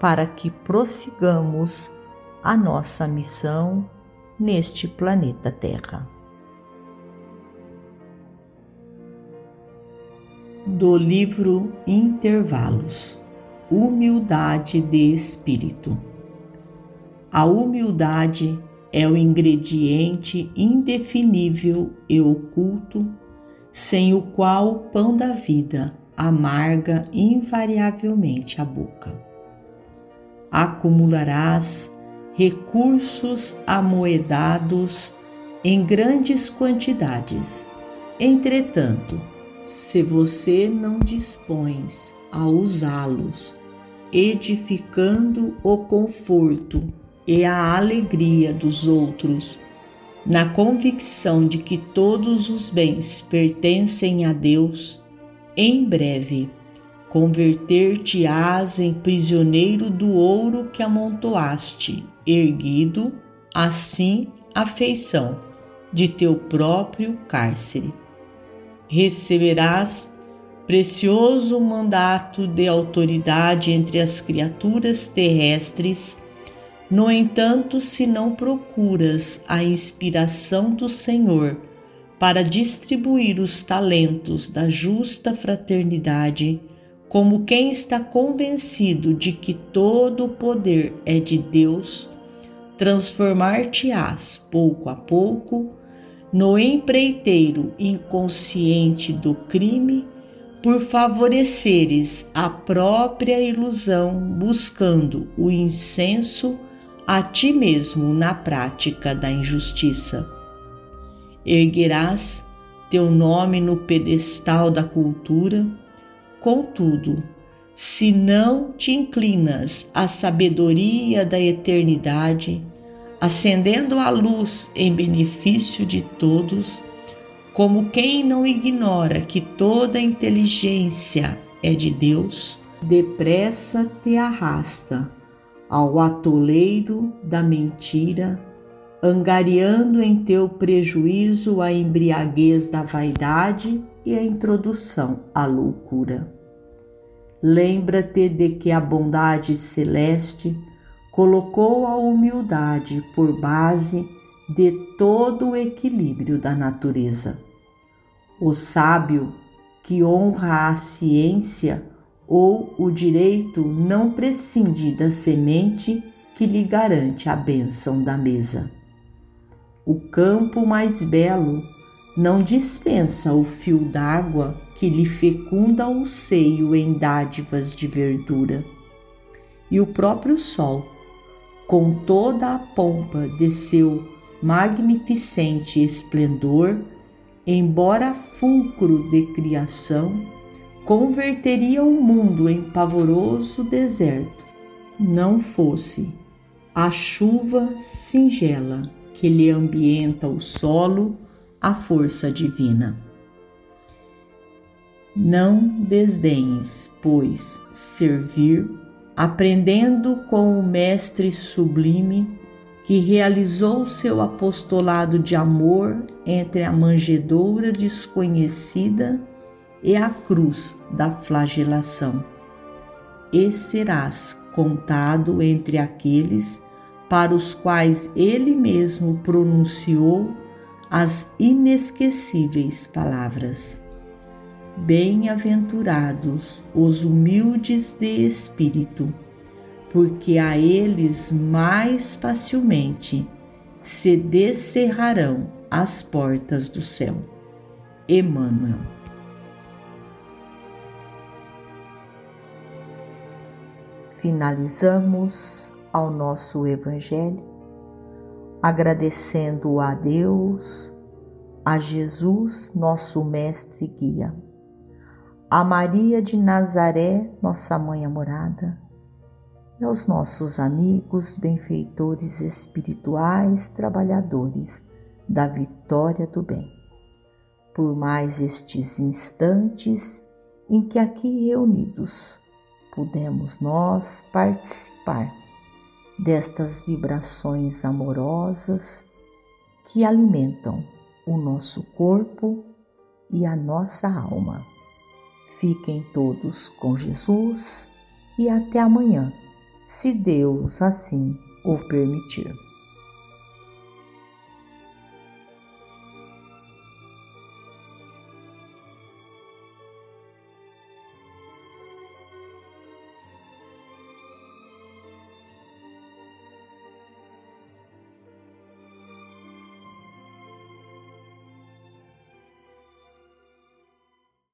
[0.00, 1.92] para que prossigamos
[2.42, 3.88] a nossa missão
[4.38, 6.08] neste planeta Terra.
[10.66, 13.20] Do livro Intervalos
[13.70, 15.96] Humildade de Espírito.
[17.32, 18.58] A humildade
[18.92, 23.06] é o ingrediente indefinível e oculto,
[23.72, 29.33] sem o qual o pão da vida amarga invariavelmente a boca
[30.54, 31.92] acumularás
[32.36, 35.12] recursos amoedados
[35.64, 37.68] em grandes quantidades.
[38.20, 39.20] Entretanto,
[39.60, 43.56] se você não dispões a usá-los,
[44.12, 46.80] edificando o conforto
[47.26, 49.60] e a alegria dos outros,
[50.24, 55.02] na convicção de que todos os bens pertencem a Deus,
[55.56, 56.48] em breve
[57.14, 63.12] converter-te-ás em prisioneiro do ouro que amontoaste, erguido,
[63.54, 65.38] assim, a feição
[65.92, 67.94] de teu próprio cárcere.
[68.88, 70.12] Receberás
[70.66, 76.20] precioso mandato de autoridade entre as criaturas terrestres.
[76.90, 81.60] No entanto, se não procuras a inspiração do Senhor
[82.18, 86.60] para distribuir os talentos da justa fraternidade,
[87.14, 92.10] como quem está convencido de que todo o poder é de Deus,
[92.76, 95.70] transformar-te-ás pouco a pouco
[96.32, 100.08] no empreiteiro inconsciente do crime
[100.60, 106.58] por favoreceres a própria ilusão buscando o incenso
[107.06, 110.28] a ti mesmo na prática da injustiça.
[111.46, 112.48] Erguerás
[112.90, 115.64] teu nome no pedestal da cultura
[116.44, 117.22] Contudo,
[117.74, 122.62] se não te inclinas à sabedoria da eternidade,
[123.18, 126.82] acendendo a luz em benefício de todos,
[127.54, 135.10] como quem não ignora que toda inteligência é de Deus, depressa te arrasta
[135.66, 138.38] ao atoleiro da mentira,
[139.02, 146.33] angariando em teu prejuízo a embriaguez da vaidade e a introdução à loucura.
[147.46, 150.58] Lembra-te de que a bondade celeste
[151.12, 154.08] colocou a humildade por base
[154.48, 157.38] de todo o equilíbrio da natureza.
[158.40, 159.34] O sábio
[159.82, 161.84] que honra a ciência
[162.26, 166.02] ou o direito não prescinde da semente
[166.34, 168.70] que lhe garante a bênção da mesa.
[169.84, 171.62] O campo mais belo
[172.16, 178.64] não dispensa o fio d'água que lhe fecunda o seio em dádivas de verdura.
[179.70, 180.86] E o próprio sol,
[181.66, 184.06] com toda a pompa de seu
[184.42, 186.80] magnificente esplendor,
[187.46, 190.24] embora fulcro de criação,
[190.84, 194.44] converteria o mundo em pavoroso deserto,
[195.00, 196.14] não fosse
[196.74, 201.16] a chuva singela que lhe ambienta o solo
[201.64, 202.94] a força divina.
[205.16, 208.68] Não desdenhes, pois, servir,
[209.16, 212.38] aprendendo com o Mestre sublime
[212.84, 219.18] que realizou seu apostolado de amor entre a manjedoura desconhecida
[219.82, 222.22] e a cruz da flagelação.
[223.32, 226.60] E serás contado entre aqueles
[227.08, 230.43] para os quais ele mesmo pronunciou
[230.96, 233.84] as inesquecíveis palavras.
[234.76, 239.12] Bem-aventurados os humildes de espírito,
[239.90, 243.28] porque a eles mais facilmente
[243.80, 247.16] se descerrarão as portas do céu.
[248.08, 248.78] Emmanuel.
[254.18, 257.53] Finalizamos ao nosso Evangelho
[258.64, 260.90] agradecendo a Deus,
[261.62, 264.34] a Jesus, nosso Mestre e Guia,
[265.50, 268.80] a Maria de Nazaré, nossa mãe amorada,
[269.78, 274.82] e aos nossos amigos, benfeitores espirituais, trabalhadores
[275.28, 276.66] da vitória do bem.
[277.74, 280.24] Por mais estes instantes
[280.70, 282.40] em que aqui reunidos
[282.94, 285.43] pudemos nós participar
[286.18, 289.06] destas vibrações amorosas
[289.84, 290.84] que alimentam
[291.26, 292.64] o nosso corpo
[293.30, 294.64] e a nossa alma.
[295.58, 297.90] Fiquem todos com Jesus
[298.38, 299.32] e até amanhã,
[299.86, 302.52] se Deus assim o permitir.